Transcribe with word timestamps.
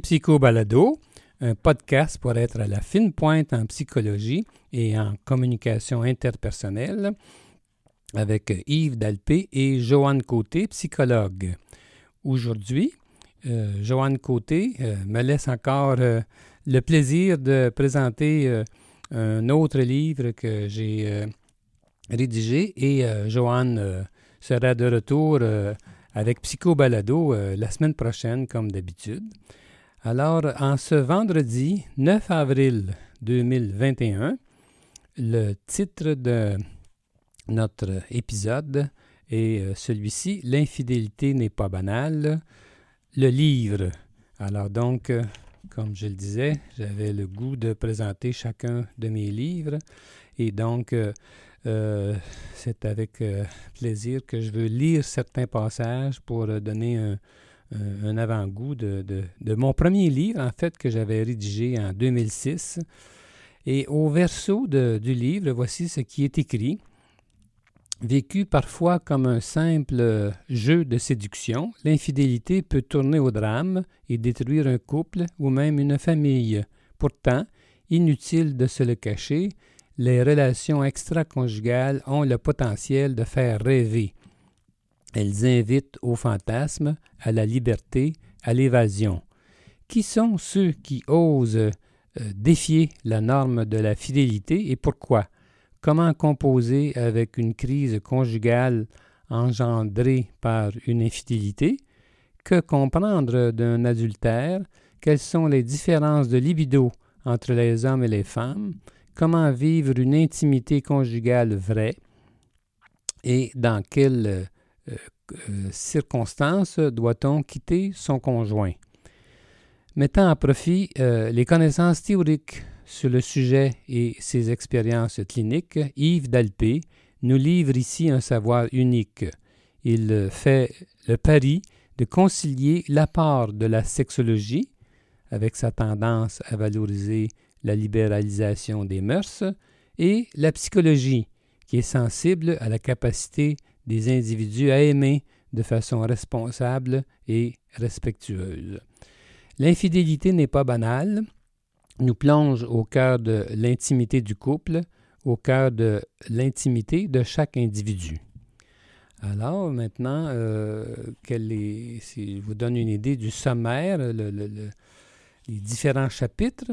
Psycho 0.00 0.38
Balado, 0.38 0.98
un 1.40 1.54
podcast 1.54 2.18
pour 2.18 2.36
être 2.36 2.60
à 2.60 2.66
la 2.66 2.80
fine 2.80 3.12
pointe 3.12 3.52
en 3.52 3.66
psychologie 3.66 4.46
et 4.72 4.98
en 4.98 5.14
communication 5.24 6.02
interpersonnelle 6.02 7.12
avec 8.14 8.52
Yves 8.66 8.96
Dalpé 8.96 9.48
et 9.52 9.80
Joanne 9.80 10.22
Côté, 10.22 10.66
psychologue. 10.68 11.54
Aujourd'hui, 12.24 12.92
euh, 13.46 13.72
Joanne 13.82 14.18
Côté 14.18 14.74
euh, 14.80 14.94
me 15.06 15.22
laisse 15.22 15.48
encore 15.48 15.96
euh, 15.98 16.20
le 16.66 16.80
plaisir 16.80 17.38
de 17.38 17.70
présenter 17.74 18.62
un 19.10 19.48
autre 19.48 19.80
livre 19.80 20.30
que 20.30 20.68
j'ai 20.68 21.26
rédigé 22.08 22.72
et 22.76 23.04
Joanne 23.28 24.06
sera 24.40 24.74
de 24.76 24.86
retour 24.86 25.40
avec 26.14 26.40
Psycho 26.40 26.76
Balado 26.76 27.34
la 27.34 27.70
semaine 27.70 27.94
prochaine 27.94 28.46
comme 28.46 28.70
d'habitude. 28.70 29.24
Alors, 30.04 30.42
en 30.58 30.76
ce 30.76 30.96
vendredi 30.96 31.84
9 31.96 32.28
avril 32.32 32.92
2021, 33.20 34.36
le 35.16 35.52
titre 35.64 36.14
de 36.14 36.56
notre 37.46 38.02
épisode 38.10 38.90
est 39.30 39.72
celui-ci, 39.76 40.40
L'infidélité 40.42 41.34
n'est 41.34 41.50
pas 41.50 41.68
banale 41.68 42.40
le 43.16 43.28
livre. 43.28 43.92
Alors 44.40 44.70
donc, 44.70 45.08
euh, 45.08 45.22
comme 45.70 45.94
je 45.94 46.08
le 46.08 46.14
disais, 46.14 46.54
j'avais 46.76 47.12
le 47.12 47.28
goût 47.28 47.54
de 47.54 47.72
présenter 47.72 48.32
chacun 48.32 48.84
de 48.98 49.08
mes 49.08 49.30
livres. 49.30 49.78
Et 50.36 50.50
donc, 50.50 50.94
euh, 50.94 51.12
euh, 51.66 52.16
c'est 52.54 52.84
avec 52.86 53.22
plaisir 53.78 54.26
que 54.26 54.40
je 54.40 54.50
veux 54.50 54.66
lire 54.66 55.04
certains 55.04 55.46
passages 55.46 56.20
pour 56.20 56.48
donner 56.60 56.96
un, 56.96 57.18
avant-goût 58.18 58.74
de, 58.74 59.04
de, 59.40 59.54
mon 59.54 59.72
premier 59.72 60.10
livre, 60.10 60.40
en 60.40 60.50
fait, 60.56 60.76
que 60.76 60.90
j'avais 60.90 61.22
rédigé 61.22 61.78
en 61.78 61.92
2006. 61.92 62.80
Et 63.66 63.86
au 63.86 64.08
verso 64.08 64.66
du 64.66 65.14
livre, 65.14 65.50
voici 65.52 65.88
ce 65.88 66.00
qui 66.00 66.24
est 66.24 66.38
écrit. 66.38 66.78
Vécu 68.02 68.46
parfois 68.46 68.98
comme 68.98 69.26
un 69.26 69.38
simple 69.38 70.32
jeu 70.48 70.84
de 70.84 70.98
séduction, 70.98 71.72
l'infidélité 71.84 72.60
peut 72.60 72.82
tourner 72.82 73.20
au 73.20 73.30
drame 73.30 73.84
et 74.08 74.18
détruire 74.18 74.66
un 74.66 74.78
couple 74.78 75.26
ou 75.38 75.50
même 75.50 75.78
une 75.78 75.98
famille. 75.98 76.64
Pourtant, 76.98 77.46
inutile 77.90 78.56
de 78.56 78.66
se 78.66 78.82
le 78.82 78.96
cacher, 78.96 79.50
les 79.98 80.22
relations 80.24 80.82
extra-conjugales 80.82 82.02
ont 82.06 82.24
le 82.24 82.38
potentiel 82.38 83.14
de 83.14 83.22
faire 83.22 83.60
rêver. 83.60 84.14
Elles 85.14 85.44
invitent 85.44 85.98
au 86.02 86.16
fantasme, 86.16 86.96
à 87.20 87.32
la 87.32 87.46
liberté, 87.46 88.14
à 88.42 88.54
l'évasion. 88.54 89.22
Qui 89.88 90.02
sont 90.02 90.38
ceux 90.38 90.72
qui 90.72 91.02
osent 91.06 91.56
euh, 91.56 91.70
défier 92.34 92.90
la 93.04 93.20
norme 93.20 93.64
de 93.64 93.78
la 93.78 93.94
fidélité 93.94 94.70
et 94.70 94.76
pourquoi? 94.76 95.28
Comment 95.80 96.14
composer 96.14 96.96
avec 96.96 97.38
une 97.38 97.54
crise 97.54 98.00
conjugale 98.02 98.86
engendrée 99.28 100.30
par 100.40 100.70
une 100.86 101.02
infidélité? 101.02 101.76
Que 102.44 102.60
comprendre 102.60 103.50
d'un 103.50 103.84
adultère? 103.84 104.60
Quelles 105.00 105.18
sont 105.18 105.46
les 105.46 105.62
différences 105.62 106.28
de 106.28 106.38
libido 106.38 106.92
entre 107.24 107.52
les 107.52 107.84
hommes 107.84 108.04
et 108.04 108.08
les 108.08 108.24
femmes? 108.24 108.74
Comment 109.14 109.50
vivre 109.52 109.98
une 109.98 110.14
intimité 110.14 110.80
conjugale 110.80 111.54
vraie? 111.54 111.96
Et 113.24 113.50
dans 113.54 113.82
quelles 113.82 114.26
euh, 114.26 114.40
euh, 114.40 114.44
circonstances 115.70 116.78
doit-on 116.78 117.42
quitter 117.42 117.92
son 117.94 118.18
conjoint? 118.18 118.72
Mettant 119.94 120.28
à 120.28 120.36
profit 120.36 120.88
euh, 120.98 121.30
les 121.30 121.44
connaissances 121.44 122.02
théoriques 122.02 122.62
sur 122.84 123.10
le 123.10 123.20
sujet 123.20 123.74
et 123.88 124.16
ses 124.20 124.50
expériences 124.50 125.20
cliniques, 125.28 125.78
Yves 125.96 126.30
Dalpé 126.30 126.80
nous 127.22 127.36
livre 127.36 127.76
ici 127.76 128.10
un 128.10 128.20
savoir 128.20 128.66
unique. 128.72 129.24
Il 129.84 130.28
fait 130.30 130.74
le 131.08 131.16
pari 131.16 131.62
de 131.98 132.04
concilier 132.04 132.84
l'apport 132.88 133.52
de 133.52 133.66
la 133.66 133.84
sexologie, 133.84 134.68
avec 135.30 135.56
sa 135.56 135.70
tendance 135.70 136.42
à 136.46 136.56
valoriser 136.56 137.28
la 137.62 137.74
libéralisation 137.74 138.84
des 138.84 139.00
mœurs, 139.00 139.44
et 139.98 140.28
la 140.34 140.52
psychologie, 140.52 141.26
qui 141.66 141.78
est 141.78 141.82
sensible 141.82 142.56
à 142.60 142.68
la 142.68 142.78
capacité 142.78 143.56
des 143.86 144.16
individus 144.16 144.70
à 144.70 144.80
aimer 144.82 145.24
de 145.52 145.62
façon 145.62 146.00
responsable 146.00 147.04
et 147.28 147.54
respectueuse. 147.74 148.80
L'infidélité 149.58 150.32
n'est 150.32 150.46
pas 150.46 150.64
banale, 150.64 151.22
nous 151.98 152.14
plonge 152.14 152.64
au 152.64 152.84
cœur 152.84 153.18
de 153.18 153.46
l'intimité 153.54 154.22
du 154.22 154.34
couple, 154.34 154.80
au 155.24 155.36
cœur 155.36 155.70
de 155.70 156.02
l'intimité 156.28 157.06
de 157.06 157.22
chaque 157.22 157.56
individu. 157.56 158.18
Alors 159.20 159.70
maintenant, 159.70 160.26
euh, 160.28 160.84
si 162.00 162.36
je 162.36 162.40
vous 162.40 162.54
donne 162.54 162.76
une 162.76 162.88
idée 162.88 163.16
du 163.16 163.30
sommaire, 163.30 163.98
les 165.48 165.60
différents 165.60 166.08
chapitres. 166.08 166.72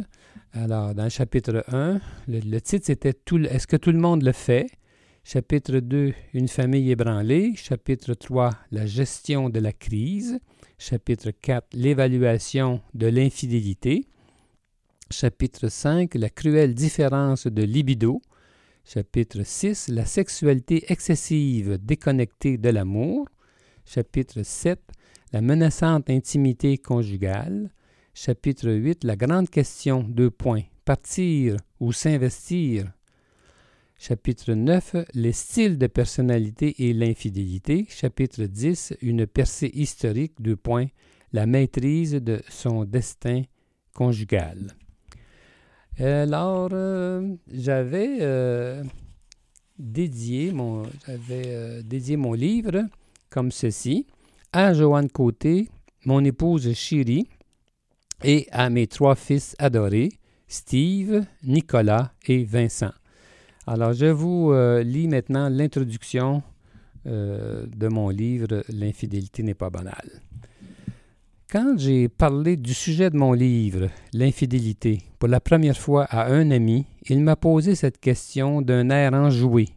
Alors, 0.54 0.94
dans 0.96 1.04
le 1.04 1.10
chapitre 1.10 1.64
1, 1.72 2.00
le, 2.28 2.60
titre 2.60 2.86
c'était 2.86 3.16
Est-ce 3.50 3.68
que 3.68 3.78
tout 3.78 3.92
le 3.92 4.00
monde 4.00 4.24
le 4.24 4.32
fait? 4.32 4.68
Chapitre 5.32 5.78
2, 5.78 6.16
Une 6.34 6.48
famille 6.48 6.90
ébranlée. 6.90 7.54
Chapitre 7.56 8.16
3, 8.16 8.50
La 8.72 8.88
gestion 8.88 9.50
de 9.50 9.60
la 9.60 9.72
crise. 9.72 10.40
Chapitre 10.80 11.30
4, 11.30 11.68
L'évaluation 11.74 12.82
de 12.96 13.06
l'infidélité. 13.06 14.08
Chapitre 15.12 15.68
5 15.68 16.16
La 16.16 16.32
cruelle 16.32 16.74
différence 16.74 17.46
de 17.46 17.62
libido. 17.62 18.24
Chapitre 18.84 19.44
6 19.44 19.90
La 19.90 20.06
sexualité 20.06 20.92
excessive 20.92 21.78
déconnectée 21.78 22.58
de 22.58 22.70
l'amour. 22.70 23.28
Chapitre 23.86 24.42
7 24.42 24.82
La 25.32 25.42
menaçante 25.42 26.10
intimité 26.10 26.80
conjugale. 26.80 27.70
Chapitre 28.16 28.72
8 28.72 29.04
La 29.04 29.16
grande 29.16 29.52
question, 29.52 30.02
deux 30.02 30.32
points. 30.32 30.64
Partir 30.86 31.58
ou 31.80 31.92
s'investir. 31.92 32.92
Chapitre 34.02 34.54
9 34.54 34.96
Les 35.14 35.34
styles 35.34 35.78
de 35.78 35.88
personnalité 35.88 36.88
et 36.88 36.94
l'infidélité. 36.94 37.86
Chapitre 37.90 38.46
10 38.46 38.94
Une 39.02 39.28
percée 39.28 39.70
historique, 39.74 40.32
deux 40.40 40.56
points. 40.56 40.88
La 41.34 41.46
maîtrise 41.46 42.14
de 42.14 42.42
son 42.48 42.86
destin 42.86 43.42
conjugal. 43.94 44.68
Alors, 46.00 46.70
euh, 46.72 47.36
j'avais 47.52 48.20
euh, 48.22 48.86
dédié, 49.78 50.54
mon, 50.54 50.84
euh, 51.10 51.82
dédié 51.84 52.16
mon 52.16 52.32
livre 52.32 52.86
comme 53.30 53.52
ceci 53.52 54.08
à 54.54 54.74
Joanne 54.74 55.10
Côté, 55.10 55.68
mon 56.06 56.24
épouse 56.24 56.74
chérie, 56.74 57.28
et 58.24 58.48
à 58.52 58.70
mes 58.70 58.88
trois 58.88 59.16
fils 59.16 59.58
adorés, 59.60 60.10
Steve, 60.48 61.26
Nicolas 61.44 62.14
et 62.26 62.46
Vincent. 62.46 62.92
Alors, 63.72 63.94
je 63.94 64.08
vous 64.08 64.52
lis 64.82 65.08
maintenant 65.08 65.48
l'introduction 65.48 66.42
de 67.06 67.88
mon 67.88 68.10
livre 68.10 68.64
L'infidélité 68.70 69.44
n'est 69.44 69.54
pas 69.54 69.70
banale. 69.70 70.24
Quand 71.52 71.76
j'ai 71.78 72.10
parlé 72.10 72.58
du 72.58 72.74
sujet 72.74 73.12
de 73.12 73.18
mon 73.18 73.34
livre, 73.34 73.90
l'infidélité, 74.12 75.04
pour 75.20 75.30
la 75.30 75.40
première 75.40 75.78
fois 75.78 76.06
à 76.06 76.32
un 76.34 76.50
ami, 76.50 76.88
il 77.10 77.22
m'a 77.22 77.36
posé 77.36 77.76
cette 77.76 78.00
question 78.00 78.64
d'un 78.64 78.90
air 78.90 79.14
enjoué. 79.14 79.68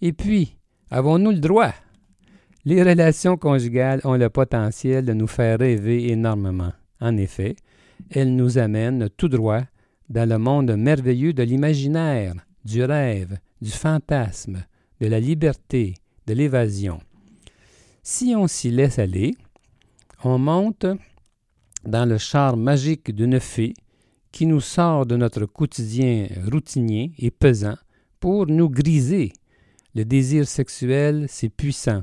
Et 0.00 0.12
puis, 0.12 0.56
avons-nous 0.90 1.30
le 1.30 1.38
droit? 1.38 1.74
Les 2.64 2.82
relations 2.82 3.36
conjugales 3.36 4.00
ont 4.02 4.16
le 4.16 4.30
potentiel 4.30 5.04
de 5.04 5.12
nous 5.12 5.28
faire 5.28 5.60
rêver 5.60 6.10
énormément. 6.10 6.72
En 7.00 7.16
effet, 7.16 7.54
elles 8.10 8.34
nous 8.34 8.58
amènent 8.58 9.08
tout 9.16 9.28
droit 9.28 9.62
dans 10.08 10.28
le 10.28 10.38
monde 10.38 10.72
merveilleux 10.76 11.34
de 11.34 11.44
l'imaginaire, 11.44 12.34
du 12.66 12.82
rêve, 12.82 13.38
du 13.62 13.70
fantasme, 13.70 14.64
de 15.00 15.06
la 15.06 15.20
liberté, 15.20 15.94
de 16.26 16.34
l'évasion. 16.34 16.98
Si 18.02 18.34
on 18.36 18.48
s'y 18.48 18.70
laisse 18.70 18.98
aller, 18.98 19.36
on 20.24 20.38
monte 20.38 20.86
dans 21.84 22.08
le 22.08 22.18
char 22.18 22.56
magique 22.56 23.14
d'une 23.14 23.38
fée 23.38 23.74
qui 24.32 24.46
nous 24.46 24.60
sort 24.60 25.06
de 25.06 25.16
notre 25.16 25.46
quotidien 25.46 26.26
routinier 26.50 27.12
et 27.18 27.30
pesant 27.30 27.76
pour 28.18 28.48
nous 28.48 28.68
griser. 28.68 29.32
Le 29.94 30.04
désir 30.04 30.48
sexuel, 30.48 31.26
c'est 31.28 31.48
puissant. 31.48 32.02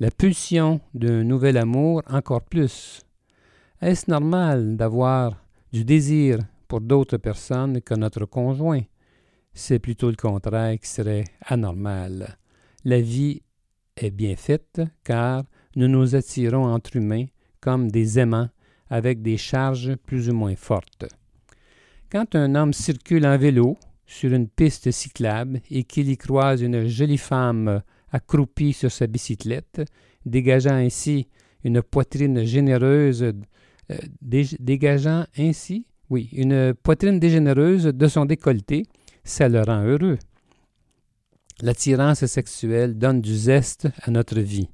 La 0.00 0.10
pulsion 0.10 0.80
d'un 0.92 1.22
nouvel 1.22 1.56
amour, 1.56 2.02
encore 2.10 2.42
plus. 2.42 3.00
Est-ce 3.80 4.10
normal 4.10 4.76
d'avoir 4.76 5.40
du 5.72 5.84
désir 5.84 6.40
pour 6.66 6.80
d'autres 6.80 7.18
personnes 7.18 7.80
que 7.80 7.94
notre 7.94 8.24
conjoint? 8.24 8.82
C'est 9.54 9.78
plutôt 9.78 10.10
le 10.10 10.16
contraire 10.16 10.76
qui 10.80 10.88
serait 10.88 11.24
anormal. 11.40 12.36
La 12.84 13.00
vie 13.00 13.42
est 13.96 14.10
bien 14.10 14.34
faite 14.34 14.82
car 15.04 15.44
nous 15.76 15.86
nous 15.86 16.16
attirons 16.16 16.66
entre 16.66 16.96
humains 16.96 17.26
comme 17.60 17.90
des 17.90 18.18
aimants 18.18 18.48
avec 18.90 19.22
des 19.22 19.36
charges 19.36 19.94
plus 19.94 20.28
ou 20.28 20.34
moins 20.34 20.56
fortes. 20.56 21.06
Quand 22.10 22.34
un 22.34 22.56
homme 22.56 22.72
circule 22.72 23.26
en 23.26 23.38
vélo 23.38 23.76
sur 24.06 24.32
une 24.32 24.48
piste 24.48 24.90
cyclable 24.90 25.60
et 25.70 25.84
qu'il 25.84 26.10
y 26.10 26.16
croise 26.16 26.60
une 26.60 26.86
jolie 26.88 27.16
femme 27.16 27.80
accroupie 28.12 28.72
sur 28.72 28.90
sa 28.90 29.06
bicyclette, 29.06 29.82
dégageant 30.26 30.74
ainsi 30.74 31.28
une 31.62 31.80
poitrine 31.80 32.44
généreuse, 32.44 33.22
euh, 33.22 33.98
dégageant 34.20 35.24
ainsi, 35.38 35.86
oui, 36.10 36.28
une 36.32 36.74
poitrine 36.74 37.18
dégénéreuse 37.18 37.84
de 37.84 38.06
son 38.08 38.26
décolleté, 38.26 38.84
ça 39.24 39.48
le 39.48 39.62
rend 39.62 39.82
heureux. 39.82 40.18
L'attirance 41.62 42.26
sexuelle 42.26 42.98
donne 42.98 43.20
du 43.20 43.34
zeste 43.34 43.88
à 44.02 44.10
notre 44.10 44.40
vie. 44.40 44.68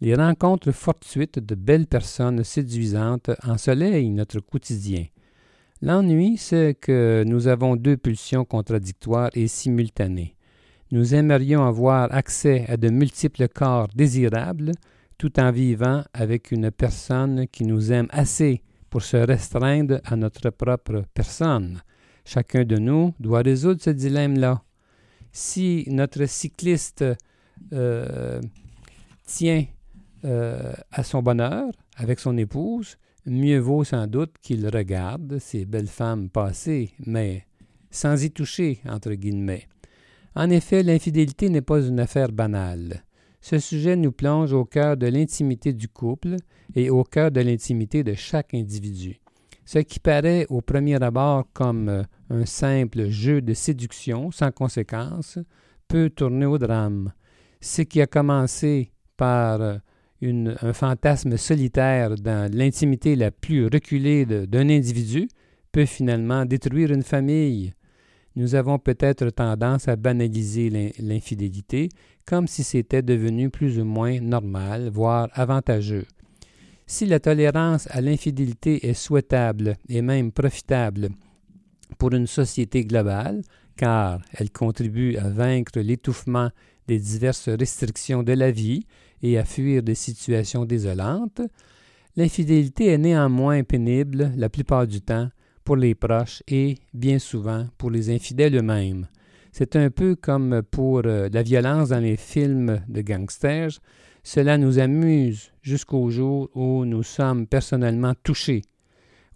Les 0.00 0.14
rencontres 0.14 0.72
fortuites 0.72 1.38
de 1.38 1.54
belles 1.54 1.86
personnes 1.86 2.44
séduisantes 2.44 3.30
ensoleillent 3.42 4.10
notre 4.10 4.40
quotidien. 4.40 5.06
L'ennui, 5.80 6.36
c'est 6.36 6.76
que 6.78 7.24
nous 7.26 7.48
avons 7.48 7.76
deux 7.76 7.96
pulsions 7.96 8.44
contradictoires 8.44 9.30
et 9.34 9.46
simultanées. 9.46 10.36
Nous 10.90 11.14
aimerions 11.14 11.64
avoir 11.64 12.14
accès 12.14 12.64
à 12.68 12.76
de 12.76 12.88
multiples 12.90 13.48
corps 13.48 13.88
désirables, 13.88 14.72
tout 15.18 15.40
en 15.40 15.50
vivant 15.50 16.04
avec 16.12 16.50
une 16.52 16.70
personne 16.70 17.46
qui 17.48 17.64
nous 17.64 17.92
aime 17.92 18.08
assez 18.10 18.62
pour 18.90 19.02
se 19.02 19.16
restreindre 19.16 20.00
à 20.04 20.16
notre 20.16 20.50
propre 20.50 21.04
personne. 21.14 21.80
Chacun 22.26 22.64
de 22.64 22.76
nous 22.76 23.14
doit 23.20 23.42
résoudre 23.42 23.80
ce 23.80 23.90
dilemme-là. 23.90 24.60
Si 25.30 25.84
notre 25.86 26.26
cycliste 26.26 27.04
euh, 27.72 28.40
tient 29.24 29.64
euh, 30.24 30.72
à 30.90 31.04
son 31.04 31.22
bonheur 31.22 31.70
avec 31.94 32.18
son 32.18 32.36
épouse, 32.36 32.96
mieux 33.26 33.60
vaut 33.60 33.84
sans 33.84 34.08
doute 34.08 34.34
qu'il 34.42 34.66
regarde 34.68 35.38
ces 35.38 35.64
belles 35.66 35.86
femmes 35.86 36.28
passer, 36.28 36.90
mais 37.06 37.46
sans 37.92 38.20
y 38.24 38.32
toucher, 38.32 38.80
entre 38.88 39.12
guillemets. 39.12 39.68
En 40.34 40.50
effet, 40.50 40.82
l'infidélité 40.82 41.48
n'est 41.48 41.62
pas 41.62 41.80
une 41.80 42.00
affaire 42.00 42.32
banale. 42.32 43.04
Ce 43.40 43.60
sujet 43.60 43.94
nous 43.94 44.10
plonge 44.10 44.52
au 44.52 44.64
cœur 44.64 44.96
de 44.96 45.06
l'intimité 45.06 45.72
du 45.72 45.86
couple 45.86 46.34
et 46.74 46.90
au 46.90 47.04
cœur 47.04 47.30
de 47.30 47.40
l'intimité 47.40 48.02
de 48.02 48.14
chaque 48.14 48.52
individu. 48.52 49.20
Ce 49.66 49.80
qui 49.80 49.98
paraît 49.98 50.46
au 50.48 50.60
premier 50.60 51.02
abord 51.02 51.48
comme 51.52 51.88
euh, 51.88 52.02
un 52.30 52.46
simple 52.46 53.08
jeu 53.08 53.42
de 53.42 53.52
séduction 53.52 54.30
sans 54.30 54.52
conséquence 54.52 55.40
peut 55.88 56.08
tourner 56.08 56.46
au 56.46 56.56
drame. 56.56 57.12
Ce 57.60 57.82
qui 57.82 58.00
a 58.00 58.06
commencé 58.06 58.92
par 59.16 59.60
euh, 59.60 59.76
un 60.22 60.72
fantasme 60.72 61.36
solitaire 61.36 62.14
dans 62.14 62.48
l'intimité 62.54 63.16
la 63.16 63.32
plus 63.32 63.64
reculée 63.66 64.24
d'un 64.24 64.68
individu 64.68 65.28
peut 65.72 65.84
finalement 65.84 66.44
détruire 66.44 66.92
une 66.92 67.02
famille. 67.02 67.74
Nous 68.36 68.54
avons 68.54 68.78
peut-être 68.78 69.30
tendance 69.30 69.88
à 69.88 69.96
banaliser 69.96 70.94
l'infidélité 71.00 71.88
comme 72.24 72.46
si 72.46 72.62
c'était 72.62 73.02
devenu 73.02 73.50
plus 73.50 73.80
ou 73.80 73.84
moins 73.84 74.20
normal, 74.20 74.90
voire 74.90 75.28
avantageux. 75.32 76.06
Si 76.88 77.04
la 77.04 77.18
tolérance 77.18 77.88
à 77.90 78.00
l'infidélité 78.00 78.88
est 78.88 78.94
souhaitable 78.94 79.76
et 79.88 80.02
même 80.02 80.30
profitable 80.30 81.08
pour 81.98 82.12
une 82.12 82.28
société 82.28 82.84
globale, 82.84 83.42
car 83.76 84.20
elle 84.32 84.50
contribue 84.50 85.16
à 85.16 85.28
vaincre 85.28 85.80
l'étouffement 85.80 86.50
des 86.86 87.00
diverses 87.00 87.48
restrictions 87.48 88.22
de 88.22 88.32
la 88.32 88.52
vie 88.52 88.86
et 89.20 89.36
à 89.36 89.44
fuir 89.44 89.82
des 89.82 89.96
situations 89.96 90.64
désolantes, 90.64 91.40
l'infidélité 92.16 92.86
est 92.86 92.98
néanmoins 92.98 93.64
pénible 93.64 94.32
la 94.36 94.48
plupart 94.48 94.86
du 94.86 95.00
temps 95.00 95.28
pour 95.64 95.74
les 95.74 95.96
proches 95.96 96.44
et 96.46 96.76
bien 96.94 97.18
souvent 97.18 97.66
pour 97.78 97.90
les 97.90 98.14
infidèles 98.14 98.54
eux-mêmes. 98.54 99.08
C'est 99.50 99.74
un 99.74 99.90
peu 99.90 100.14
comme 100.14 100.62
pour 100.70 101.02
euh, 101.04 101.28
la 101.32 101.42
violence 101.42 101.88
dans 101.88 101.98
les 101.98 102.16
films 102.16 102.80
de 102.88 103.00
gangsters. 103.00 103.80
Cela 104.26 104.58
nous 104.58 104.80
amuse 104.80 105.52
jusqu'au 105.62 106.10
jour 106.10 106.50
où 106.56 106.84
nous 106.84 107.04
sommes 107.04 107.46
personnellement 107.46 108.12
touchés. 108.24 108.62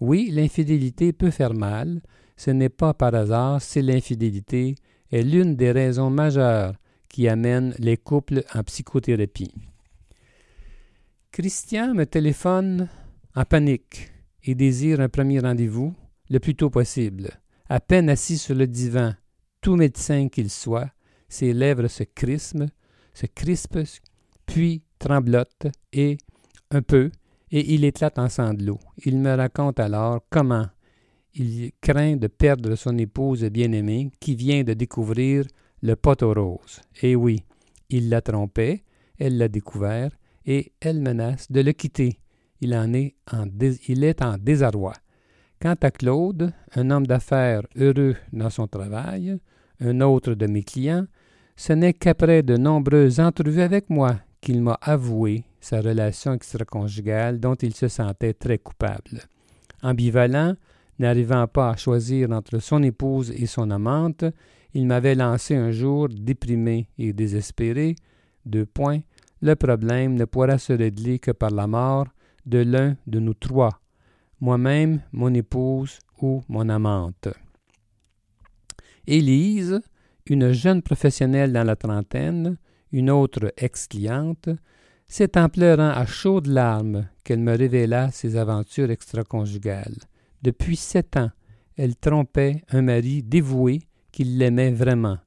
Oui, 0.00 0.30
l'infidélité 0.32 1.12
peut 1.12 1.30
faire 1.30 1.54
mal. 1.54 2.02
Ce 2.36 2.50
n'est 2.50 2.70
pas 2.70 2.92
par 2.92 3.14
hasard 3.14 3.62
si 3.62 3.82
l'infidélité 3.82 4.74
est 5.12 5.22
l'une 5.22 5.54
des 5.54 5.70
raisons 5.70 6.10
majeures 6.10 6.74
qui 7.08 7.28
amènent 7.28 7.72
les 7.78 7.96
couples 7.96 8.42
en 8.52 8.64
psychothérapie. 8.64 9.54
Christian 11.30 11.94
me 11.94 12.04
téléphone 12.04 12.88
en 13.36 13.44
panique 13.44 14.10
et 14.42 14.56
désire 14.56 14.98
un 14.98 15.08
premier 15.08 15.38
rendez-vous 15.38 15.94
le 16.30 16.40
plus 16.40 16.56
tôt 16.56 16.68
possible. 16.68 17.30
À 17.68 17.78
peine 17.78 18.10
assis 18.10 18.38
sur 18.38 18.56
le 18.56 18.66
divan, 18.66 19.14
tout 19.60 19.76
médecin 19.76 20.28
qu'il 20.28 20.50
soit, 20.50 20.90
ses 21.28 21.52
lèvres 21.52 21.86
se 21.86 22.02
crispent, 22.02 22.68
se 23.14 23.26
crispent, 23.26 24.00
puis 24.50 24.82
tremblotent, 24.98 25.68
et 25.92 26.18
un 26.72 26.82
peu, 26.82 27.12
et 27.52 27.72
il 27.74 27.84
éclate 27.84 28.18
en 28.18 28.28
sanglots. 28.28 28.80
Il 29.04 29.16
me 29.18 29.32
raconte 29.36 29.78
alors 29.78 30.22
comment 30.28 30.66
il 31.34 31.70
craint 31.80 32.16
de 32.16 32.26
perdre 32.26 32.74
son 32.74 32.98
épouse 32.98 33.44
bien-aimée 33.44 34.10
qui 34.18 34.34
vient 34.34 34.64
de 34.64 34.72
découvrir 34.72 35.44
le 35.82 35.94
poteau 35.94 36.34
rose. 36.34 36.80
Et 37.00 37.14
oui, 37.14 37.44
il 37.90 38.08
la 38.08 38.22
trompait, 38.22 38.82
elle 39.18 39.38
l'a 39.38 39.46
découvert, 39.46 40.10
et 40.44 40.72
elle 40.80 41.00
menace 41.00 41.50
de 41.50 41.60
le 41.60 41.70
quitter. 41.70 42.18
Il, 42.60 42.74
en 42.74 42.92
est 42.92 43.14
en 43.32 43.46
il 43.86 44.02
est 44.02 44.20
en 44.20 44.36
désarroi. 44.36 44.94
Quant 45.62 45.76
à 45.80 45.90
Claude, 45.92 46.52
un 46.74 46.90
homme 46.90 47.06
d'affaires 47.06 47.62
heureux 47.76 48.16
dans 48.32 48.50
son 48.50 48.66
travail, 48.66 49.38
un 49.78 50.00
autre 50.00 50.34
de 50.34 50.46
mes 50.46 50.64
clients, 50.64 51.06
ce 51.54 51.72
n'est 51.72 51.94
qu'après 51.94 52.42
de 52.42 52.56
nombreuses 52.56 53.20
entrevues 53.20 53.62
avec 53.62 53.88
moi 53.90 54.16
qu'il 54.40 54.62
m'a 54.62 54.78
avoué 54.80 55.44
sa 55.60 55.80
relation 55.80 56.32
extra-conjugale 56.32 57.40
dont 57.40 57.54
il 57.54 57.74
se 57.74 57.88
sentait 57.88 58.34
très 58.34 58.58
coupable. 58.58 59.22
Ambivalent, 59.82 60.54
n'arrivant 60.98 61.46
pas 61.46 61.70
à 61.70 61.76
choisir 61.76 62.30
entre 62.30 62.58
son 62.58 62.82
épouse 62.82 63.30
et 63.30 63.46
son 63.46 63.70
amante, 63.70 64.24
il 64.74 64.86
m'avait 64.86 65.14
lancé 65.14 65.56
un 65.56 65.70
jour, 65.70 66.08
déprimé 66.08 66.88
et 66.98 67.12
désespéré, 67.12 67.96
deux 68.46 68.66
points, 68.66 69.00
le 69.42 69.56
problème 69.56 70.14
ne 70.14 70.24
pourra 70.24 70.58
se 70.58 70.72
régler 70.72 71.18
que 71.18 71.30
par 71.30 71.50
la 71.50 71.66
mort 71.66 72.06
de 72.46 72.58
l'un 72.58 72.96
de 73.06 73.18
nous 73.18 73.34
trois, 73.34 73.80
moi-même, 74.40 75.00
mon 75.12 75.32
épouse 75.34 75.98
ou 76.20 76.42
mon 76.48 76.68
amante. 76.68 77.28
Élise, 79.06 79.80
une 80.26 80.52
jeune 80.52 80.82
professionnelle 80.82 81.52
dans 81.52 81.64
la 81.64 81.76
trentaine, 81.76 82.56
une 82.92 83.10
autre 83.10 83.52
ex-cliente, 83.56 84.48
c'est 85.06 85.36
en 85.36 85.48
pleurant 85.48 85.90
à 85.90 86.06
chaudes 86.06 86.46
larmes 86.46 87.08
qu'elle 87.24 87.40
me 87.40 87.56
révéla 87.56 88.10
ses 88.10 88.36
aventures 88.36 88.90
extra-conjugales. 88.90 89.96
Depuis 90.42 90.76
sept 90.76 91.16
ans, 91.16 91.30
elle 91.76 91.96
trompait 91.96 92.62
un 92.70 92.82
mari 92.82 93.22
dévoué 93.22 93.80
qui 94.12 94.24
l'aimait 94.24 94.70
vraiment. 94.70 95.18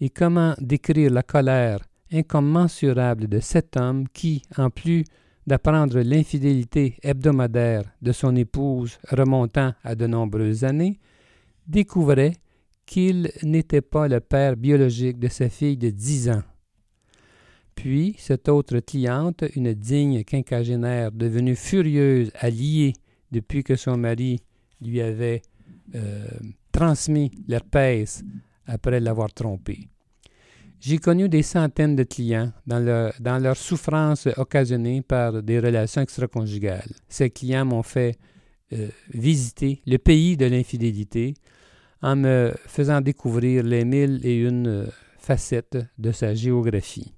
Et 0.00 0.10
comment 0.10 0.54
décrire 0.60 1.10
la 1.10 1.22
colère 1.22 1.80
incommensurable 2.12 3.28
de 3.28 3.40
cet 3.40 3.76
homme 3.76 4.08
qui, 4.08 4.42
en 4.56 4.70
plus 4.70 5.04
d'apprendre 5.46 6.00
l'infidélité 6.00 6.96
hebdomadaire 7.02 7.84
de 8.02 8.12
son 8.12 8.36
épouse 8.36 8.98
remontant 9.10 9.72
à 9.82 9.94
de 9.94 10.06
nombreuses 10.06 10.64
années, 10.64 10.98
découvrait 11.66 12.34
qu'il 12.86 13.30
n'était 13.42 13.82
pas 13.82 14.08
le 14.08 14.20
père 14.20 14.56
biologique 14.56 15.18
de 15.18 15.28
sa 15.28 15.48
fille 15.48 15.76
de 15.76 15.90
dix 15.90 16.30
ans. 16.30 16.42
Puis, 17.78 18.16
cette 18.18 18.48
autre 18.48 18.80
cliente, 18.80 19.44
une 19.54 19.72
digne 19.72 20.24
quinquagénaire 20.24 21.12
devenue 21.12 21.54
furieuse 21.54 22.32
à 22.34 22.50
lier 22.50 22.92
depuis 23.30 23.62
que 23.62 23.76
son 23.76 23.96
mari 23.96 24.40
lui 24.80 25.00
avait 25.00 25.42
euh, 25.94 26.26
transmis 26.72 27.30
l'herpès 27.46 28.24
après 28.66 28.98
l'avoir 28.98 29.32
trompé. 29.32 29.88
J'ai 30.80 30.98
connu 30.98 31.28
des 31.28 31.44
centaines 31.44 31.94
de 31.94 32.02
clients 32.02 32.52
dans 32.66 32.80
leur, 32.80 33.12
dans 33.20 33.38
leur 33.38 33.56
souffrance 33.56 34.26
occasionnée 34.36 35.00
par 35.02 35.40
des 35.40 35.60
relations 35.60 36.02
extra-conjugales. 36.02 36.90
Ces 37.08 37.30
clients 37.30 37.64
m'ont 37.64 37.84
fait 37.84 38.18
euh, 38.72 38.88
visiter 39.14 39.82
le 39.86 39.98
pays 39.98 40.36
de 40.36 40.46
l'infidélité 40.46 41.34
en 42.02 42.16
me 42.16 42.52
faisant 42.66 43.00
découvrir 43.00 43.62
les 43.62 43.84
mille 43.84 44.18
et 44.24 44.36
une 44.36 44.66
euh, 44.66 44.86
facettes 45.16 45.78
de 45.96 46.10
sa 46.10 46.34
géographie. 46.34 47.14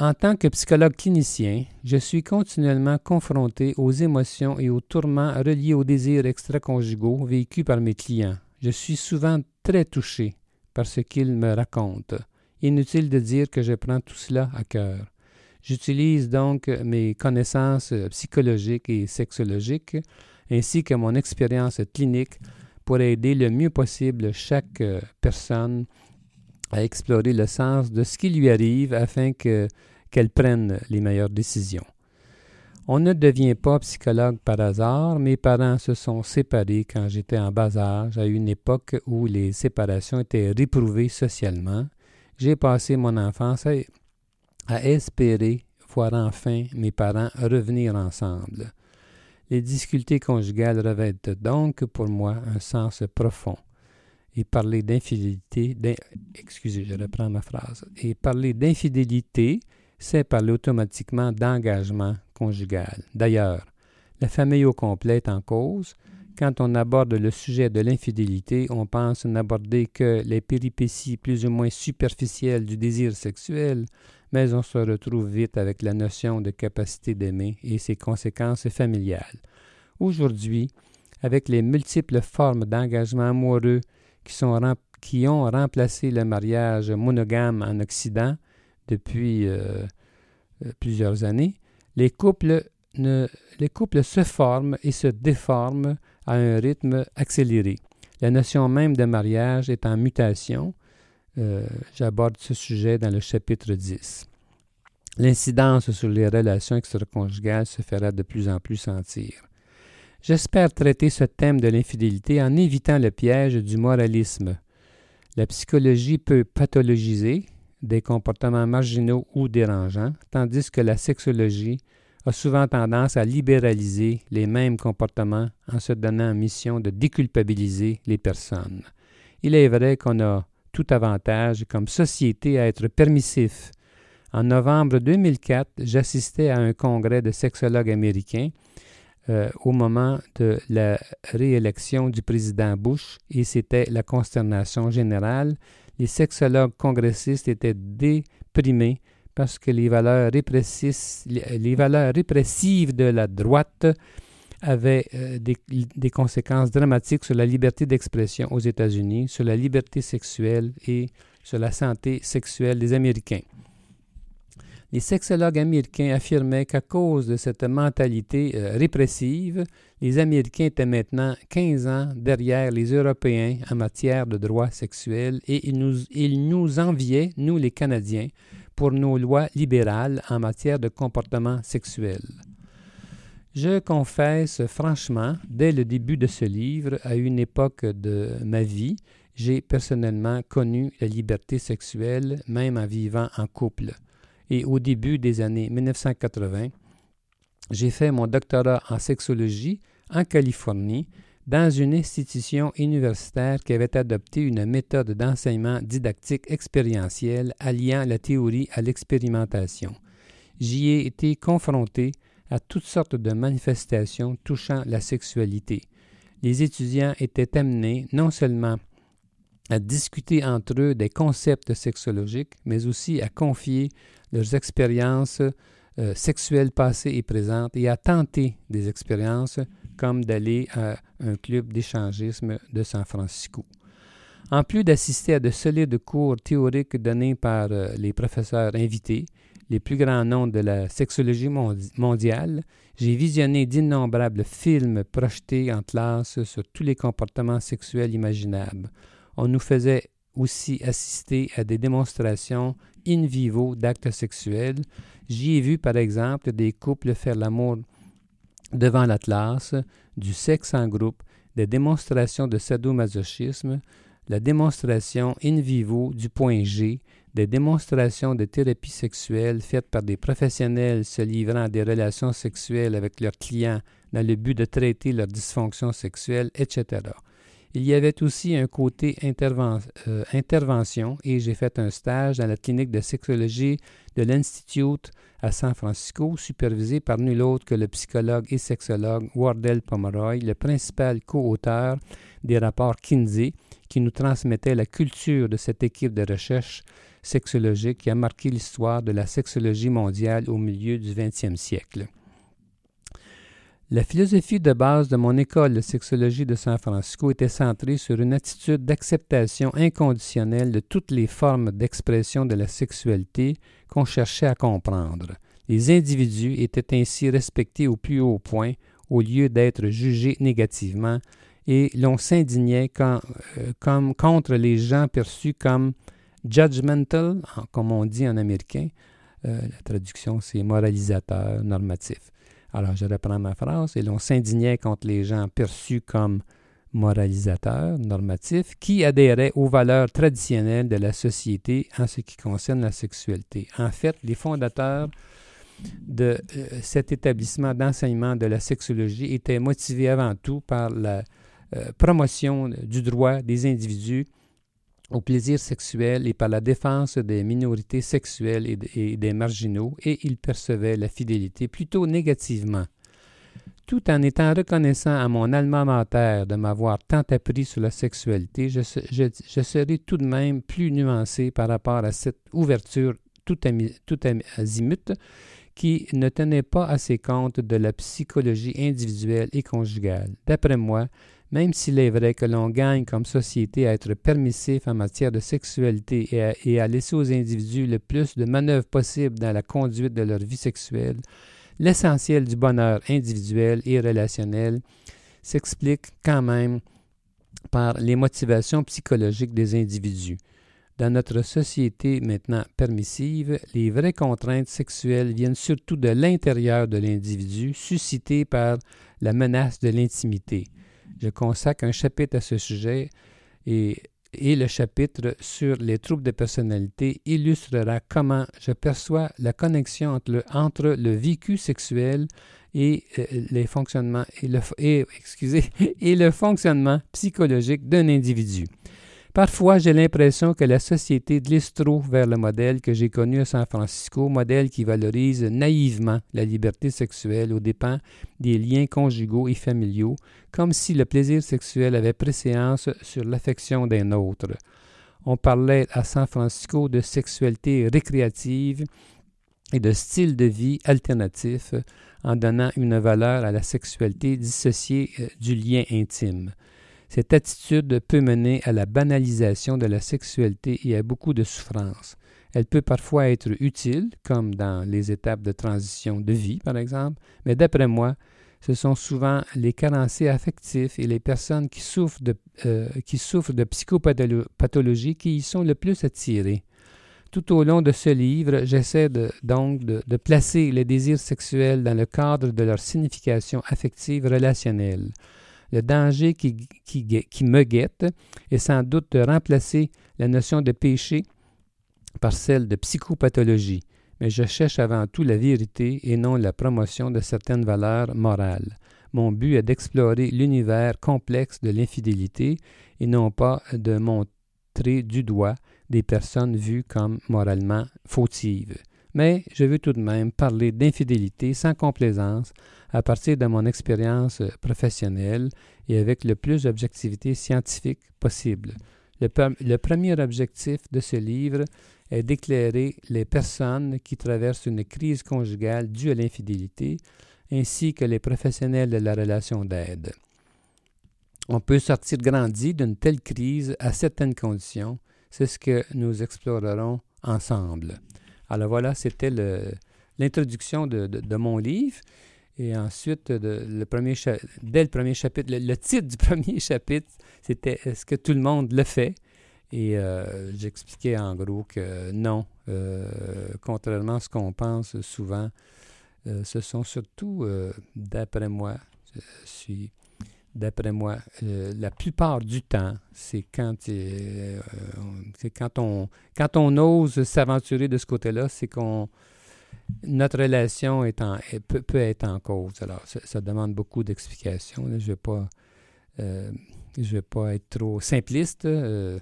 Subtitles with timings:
[0.00, 5.74] En tant que psychologue clinicien, je suis continuellement confronté aux émotions et aux tourments reliés
[5.74, 8.36] aux désirs extra-conjugaux vécus par mes clients.
[8.62, 10.36] Je suis souvent très touché
[10.72, 12.14] par ce qu'il me raconte.
[12.62, 15.04] Inutile de dire que je prends tout cela à cœur.
[15.62, 19.96] J'utilise donc mes connaissances psychologiques et sexologiques
[20.48, 22.38] ainsi que mon expérience clinique
[22.84, 25.86] pour aider le mieux possible chaque euh, personne
[26.70, 31.86] à explorer le sens de ce qui lui arrive afin qu'elle prenne les meilleures décisions.
[32.86, 35.18] On ne devient pas psychologue par hasard.
[35.18, 39.52] Mes parents se sont séparés quand j'étais en bas âge, à une époque où les
[39.52, 41.86] séparations étaient réprouvées socialement.
[42.38, 43.72] J'ai passé mon enfance à,
[44.68, 45.66] à espérer
[45.98, 48.72] voir enfin mes parents revenir ensemble.
[49.50, 53.56] Les difficultés conjugales revêtent donc pour moi un sens profond.
[54.38, 55.76] Et parler d'infidélité,
[56.32, 57.84] excusez, je reprends ma phrase.
[57.96, 59.58] Et parler d'infidélité,
[59.98, 63.02] c'est parler automatiquement d'engagement conjugal.
[63.16, 63.66] D'ailleurs,
[64.20, 65.96] la famille au complet est en cause.
[66.38, 71.50] Quand on aborde le sujet de l'infidélité, on pense n'aborder que les péripéties plus ou
[71.50, 73.86] moins superficielles du désir sexuel,
[74.30, 79.42] mais on se retrouve vite avec la notion de capacité d'aimer et ses conséquences familiales.
[79.98, 80.70] Aujourd'hui,
[81.22, 83.80] avec les multiples formes d'engagement amoureux
[85.00, 88.36] qui, ont remplacé le mariage monogame en Occident
[88.88, 89.86] depuis euh,
[90.64, 91.54] euh, plusieurs années,
[91.96, 93.26] les couples, ne,
[93.58, 97.76] les couples se forment et se déforment à un rythme accéléré.
[98.20, 100.74] La notion même de mariage est en mutation,
[101.38, 104.26] euh, j'aborde ce sujet dans le chapitre 10.
[105.18, 109.47] L'incidence sur les relations extraconjugales se fera de plus en plus sentir.
[110.22, 114.58] J'espère traiter ce thème de l'infidélité en évitant le piège du moralisme.
[115.36, 117.46] La psychologie peut pathologiser
[117.82, 121.78] des comportements marginaux ou dérangeants, tandis que la sexologie
[122.26, 128.18] a souvent tendance à libéraliser les mêmes comportements en se donnant mission de déculpabiliser les
[128.18, 128.82] personnes.
[129.42, 133.70] Il est vrai qu'on a tout avantage comme société à être permissif.
[134.32, 138.50] En novembre 2004, j'assistais à un congrès de sexologues américains
[139.28, 145.56] euh, au moment de la réélection du président Bush et c'était la consternation générale.
[145.98, 149.00] Les sexologues congressistes étaient déprimés
[149.34, 150.30] parce que les valeurs,
[151.76, 153.86] valeurs répressives de la droite
[154.62, 160.72] avait euh, des, conséquences dramatiques sur la liberté d'expression aux États-Unis, sur la liberté sexuelle
[160.86, 161.06] et
[161.44, 163.42] sur la santé sexuelle des Américains.
[164.90, 169.64] Les sexologues américains affirmaient qu'à cause de cette mentalité euh, répressive,
[170.00, 175.68] les Américains étaient maintenant 15 ans derrière les Européens en matière de droits sexuels et
[175.68, 178.28] ils nous, ils nous enviaient, nous les Canadiens,
[178.74, 182.22] pour nos lois libérales en matière de comportement sexuel.
[183.54, 188.96] Je confesse franchement, dès le début de ce livre, à une époque de ma vie,
[189.34, 193.92] j'ai personnellement connu la liberté sexuelle, même en vivant en couple.
[194.50, 196.68] Et au début des années 1980,
[197.70, 201.08] j'ai fait mon doctorat en sexologie en Californie,
[201.46, 208.68] dans une institution universitaire qui avait adopté une méthode d'enseignement didactique expérientielle alliant la théorie
[208.72, 209.94] à l'expérimentation.
[210.60, 212.12] J'y ai été confronté
[212.50, 215.80] à toutes sortes de manifestations touchant la sexualité.
[216.42, 218.76] Les étudiants étaient amenés non seulement
[219.70, 223.88] à discuter entre eux des concepts sexologiques, mais aussi à confier
[224.32, 225.42] leurs expériences
[225.98, 229.58] euh, sexuelles passées et présentes et à tenter des expériences
[229.96, 233.64] comme d'aller à un club d'échangisme de San Francisco.
[234.50, 239.26] En plus d'assister à de solides cours théoriques donnés par euh, les professeurs invités,
[239.70, 242.62] les plus grands noms de la sexologie mondiale,
[242.96, 248.88] j'ai visionné d'innombrables films projetés en classe sur tous les comportements sexuels imaginables.
[249.40, 252.74] On nous faisait aussi assister à des démonstrations
[253.06, 254.82] in vivo d'actes sexuels.
[255.28, 257.76] J'y ai vu par exemple des couples faire l'amour
[258.72, 259.76] devant l'Atlas,
[260.16, 261.22] du sexe en groupe,
[261.54, 263.80] des démonstrations de sadomasochisme,
[264.26, 267.00] la démonstration in vivo du point G,
[267.32, 272.96] des démonstrations de thérapie sexuelle faites par des professionnels se livrant à des relations sexuelles
[272.96, 277.02] avec leurs clients dans le but de traiter leur dysfonction sexuelle, etc.
[277.74, 282.56] Il y avait aussi un côté euh, intervention et j'ai fait un stage dans la
[282.56, 283.76] clinique de sexologie
[284.16, 285.10] de l'Institute
[285.40, 290.54] à San Francisco, supervisé par nul autre que le psychologue et sexologue Wardell Pomeroy, le
[290.54, 291.98] principal co-auteur
[292.42, 293.52] des rapports Kinsey,
[293.88, 296.82] qui nous transmettait la culture de cette équipe de recherche
[297.22, 302.08] sexologique qui a marqué l'histoire de la sexologie mondiale au milieu du XXe siècle.
[303.90, 308.20] La philosophie de base de mon école de sexologie de San Francisco était centrée sur
[308.20, 313.56] une attitude d'acceptation inconditionnelle de toutes les formes d'expression de la sexualité
[313.88, 315.28] qu'on cherchait à comprendre.
[315.70, 318.74] Les individus étaient ainsi respectés au plus haut point,
[319.08, 321.18] au lieu d'être jugés négativement,
[321.66, 323.72] et l'on s'indignait euh,
[324.18, 325.94] contre les gens perçus comme
[326.46, 327.40] judgmental,
[327.72, 328.88] comme on dit en américain.
[329.46, 332.18] Euh, la traduction, c'est moralisateur, normatif.
[332.72, 336.42] Alors, je reprends ma phrase, et l'on s'indignait contre les gens perçus comme
[336.92, 342.92] moralisateurs, normatifs, qui adhéraient aux valeurs traditionnelles de la société en ce qui concerne la
[342.92, 343.68] sexualité.
[343.78, 345.08] En fait, les fondateurs
[346.06, 351.22] de euh, cet établissement d'enseignement de la sexologie étaient motivés avant tout par la
[351.76, 354.26] euh, promotion du droit des individus
[355.10, 360.36] au plaisir sexuel et par la défense des minorités sexuelles et, des marginaux, et ils
[360.36, 362.84] percevaient la fidélité plutôt négativement.
[363.86, 368.68] Tout en étant reconnaissant à mon alma mater de m'avoir tant appris sur la sexualité,
[368.68, 373.14] je, je, serai tout de même plus nuancé par rapport à cette ouverture
[373.46, 373.56] tout,
[374.04, 374.20] tout
[374.58, 375.12] azimut
[375.74, 380.32] qui ne tenait pas assez compte de la psychologie individuelle et conjugale.
[380.44, 381.06] D'après moi,
[381.50, 385.40] même s'il est vrai que l'on gagne comme société à être permissif en matière de
[385.40, 386.28] sexualité
[386.64, 390.40] et à, laisser aux individus le plus de manœuvres possible dans la conduite de leur
[390.40, 391.16] vie sexuelle,
[391.78, 394.80] l'essentiel du bonheur individuel et relationnel
[395.42, 396.80] s'explique quand même
[397.70, 400.36] par les motivations psychologiques des individus.
[400.98, 407.72] Dans notre société maintenant permissive, les vraies contraintes sexuelles viennent surtout de l'intérieur de l'individu,
[407.72, 408.78] suscitées par
[409.20, 410.64] la menace de l'intimité.
[411.20, 413.10] Je consacre un chapitre à ce sujet
[413.66, 414.02] et,
[414.34, 420.44] le chapitre sur les troubles de personnalité illustrera comment je perçois la connexion entre le,
[420.52, 422.28] entre vécu sexuel
[422.74, 423.04] et
[423.50, 424.26] le fonctionnement
[427.12, 428.66] psychologique d'un individu.
[429.34, 433.44] Parfois, j'ai l'impression que la société glisse trop vers le modèle que j'ai connu à
[433.44, 437.98] San Francisco, modèle qui valorise naïvement la liberté sexuelle aux dépens
[438.40, 440.16] des liens conjugaux et familiaux,
[440.50, 444.48] comme si le plaisir sexuel avait préséance sur l'affection d'un autre.
[445.26, 448.84] On parlait à San Francisco de sexualité récréative
[449.72, 451.74] et de style de vie alternatif
[452.24, 456.52] en donnant une valeur à la sexualité dissociée euh, du lien intime.
[457.08, 462.16] Cette attitude peut mener à la banalisation de la sexualité et à beaucoup de souffrances.
[462.54, 467.20] Elle peut parfois être utile, comme dans les étapes de transition de vie, par exemple,
[467.44, 468.16] mais d'après moi,
[468.60, 472.34] ce sont souvent les carencés affectifs et les personnes qui souffrent de,
[472.66, 473.16] euh, qui
[473.70, 476.64] psychopathologie qui y sont le plus attirées.
[477.30, 479.10] Tout au long de ce livre, j'essaie
[479.42, 485.12] donc de, placer les désirs sexuels dans le cadre de leur signification affective relationnelle.
[485.72, 486.56] Le danger qui,
[487.42, 488.06] me guette
[488.50, 491.24] est sans doute de remplacer la notion de péché
[492.20, 493.82] par celle de psychopathologie,
[494.20, 498.78] mais je cherche avant tout la vérité et non la promotion de certaines valeurs morales.
[499.12, 502.56] Mon but est d'explorer l'univers complexe de l'infidélité
[503.00, 505.54] et non pas de montrer du doigt
[505.88, 508.76] des personnes vues comme moralement fautives.
[509.14, 512.52] Mais je veux tout de même parler d'infidélité sans complaisance
[512.90, 515.48] à partir de mon expérience professionnelle
[515.88, 518.74] et avec le plus d'objectivité scientifique possible.
[519.20, 521.64] Le, premier objectif de ce livre
[522.10, 526.98] est d'éclairer les personnes qui traversent une crise conjugale due à l'infidélité,
[527.50, 530.12] ainsi que les professionnels de la relation d'aide.
[531.48, 534.98] On peut sortir grandi d'une telle crise à certaines conditions.
[535.30, 537.98] C'est ce que nous explorerons ensemble.
[538.48, 539.30] Alors voilà, c'était
[540.18, 541.96] l'introduction de, mon livre.
[542.58, 544.14] Et ensuite, le premier
[544.62, 548.72] dès le premier chapitre, le, titre du premier chapitre, c'était Est-ce que tout le monde
[548.72, 549.14] le fait?
[549.70, 553.08] Et euh, j'expliquais en gros que non, euh,
[553.60, 555.50] contrairement à ce qu'on pense souvent,
[556.26, 557.46] euh, ce sont surtout,
[557.94, 558.76] d'après moi,
[559.14, 559.90] je suis
[560.54, 567.86] d'après moi, la plupart du temps, c'est quand, c'est quand, on, quand on ose s'aventurer
[567.86, 569.08] de ce côté-là, c'est qu'on
[570.02, 572.72] notre relation est en, peut, peut, être en cause.
[572.80, 574.84] Alors, ça, demande beaucoup d'explications.
[574.86, 575.48] Je ne vais, pas,
[576.20, 576.50] euh,
[576.96, 578.64] vais pas être trop simpliste.
[578.64, 579.18] Euh,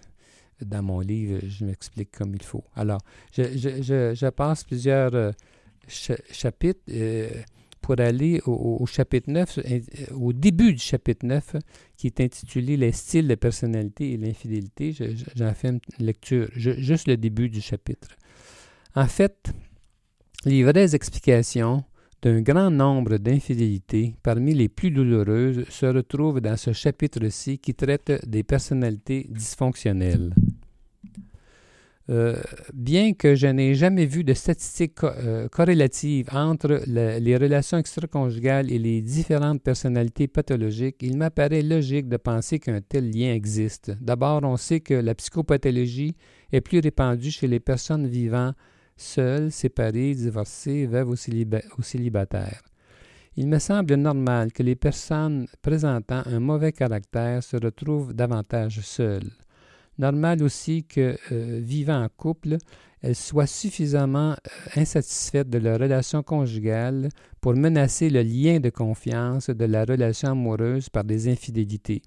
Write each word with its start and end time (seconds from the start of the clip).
dans 0.65 0.83
mon 0.83 1.01
livre, 1.01 1.41
je 1.47 1.65
m'explique 1.65 2.11
comme 2.13 2.35
il 2.35 2.43
faut. 2.43 2.65
Alors, 2.75 3.01
je, 3.33 4.31
passe 4.31 4.65
plusieurs 4.65 5.15
euh, 5.15 5.33
chapitres 5.87 6.81
pour 7.83 8.01
aller 8.01 8.41
au, 8.47 8.85
chapitre 8.87 9.31
9, 9.31 9.61
au 10.15 10.33
début 10.33 10.73
du 10.73 10.81
chapitre 10.81 11.25
9, 11.27 11.57
qui 11.97 12.09
est 12.09 12.21
intitulé 12.21 12.77
Les 12.77 12.91
styles 12.91 13.29
de 13.29 13.35
personnalité 13.35 14.13
et 14.13 14.17
l'infidélité. 14.17 14.93
J'en 15.37 15.55
fais 15.55 15.69
une 15.69 15.81
lecture, 15.99 16.49
juste 16.55 17.07
le 17.07 17.17
début 17.17 17.49
du 17.49 17.61
chapitre. 17.61 18.09
En 18.97 19.07
fait, 19.07 19.53
les 20.47 20.63
vraies 20.63 20.95
explications 20.95 21.83
d'un 22.23 22.41
grand 22.41 22.71
nombre 22.71 23.19
d'infidélités, 23.19 24.15
parmi 24.23 24.55
les 24.55 24.69
plus 24.69 24.93
douloureuses, 24.93 25.65
se 25.69 25.87
retrouvent 25.87 26.41
dans 26.41 26.57
ce 26.57 26.73
chapitre-ci 26.73 27.59
qui 27.59 27.75
traite 27.75 28.25
des 28.27 28.45
personnalités 28.45 29.27
dysfonctionnelles. 29.29 30.33
Euh, 32.09 32.37
bien 32.73 33.15
que 33.15 33.35
je 33.35 33.49
n'ai 33.49 33.75
jamais 33.75 34.07
vu 34.07 34.23
de 34.23 34.33
statistiques 34.35 35.03
euh, 35.03 35.49
corrélatives 35.49 36.29
entre 36.33 36.81
les 36.87 37.37
relations 37.37 37.79
extra-conjugales 37.79 38.71
et 38.71 38.79
les 38.79 39.03
différentes 39.03 39.61
personnalités 39.61 40.29
pathologiques, 40.29 40.99
il 41.01 41.17
m'apparaît 41.17 41.63
logique 41.63 42.09
de 42.09 42.17
penser 42.17 42.61
qu'un 42.61 42.81
tel 42.81 43.11
lien 43.11 43.33
existe. 43.33 43.91
D'abord, 44.01 44.45
on 44.45 44.57
sait 44.57 44.79
que 44.79 44.95
la 44.95 45.17
psychopathologie 45.17 46.15
est 46.53 46.61
plus 46.61 46.79
répandue 46.79 47.33
chez 47.33 47.49
les 47.49 47.59
personnes 47.59 48.07
vivant 48.07 48.53
seules, 48.97 49.53
séparées, 49.53 50.15
divorcées, 50.15 50.87
veuves 50.87 51.11
ou 51.11 51.83
célibataires. 51.83 52.63
Il 53.39 53.49
me 53.49 53.59
semble 53.59 53.95
normal 53.97 54.51
que 54.53 54.63
les 54.63 54.77
personnes 54.77 55.47
présentant 55.61 56.23
un 56.25 56.41
mauvais 56.41 56.73
caractère 56.73 57.43
se 57.43 57.57
retrouvent 57.57 58.15
davantage 58.15 58.81
seules. 58.81 59.31
Normal 59.99 60.43
aussi 60.43 60.85
que, 60.85 61.19
euh, 61.33 61.61
vivant 61.63 62.03
en 62.03 62.09
couple, 62.09 62.57
elles 63.03 63.15
soient 63.15 63.47
suffisamment 63.47 64.33
euh, 64.33 64.81
insatisfaites 64.81 65.51
de 65.51 65.59
leur 65.59 65.79
relation 65.79 66.23
conjugale 66.23 67.11
pour 67.41 67.55
menacer 67.55 68.11
le 68.11 68.23
lien 68.23 68.59
de 68.59 68.71
confiance 68.71 69.51
de 69.51 69.65
la 69.65 69.85
relation 69.85 70.31
amoureuse 70.31 70.89
par 70.89 71.05
des 71.05 71.29
infidélités. 71.29 72.03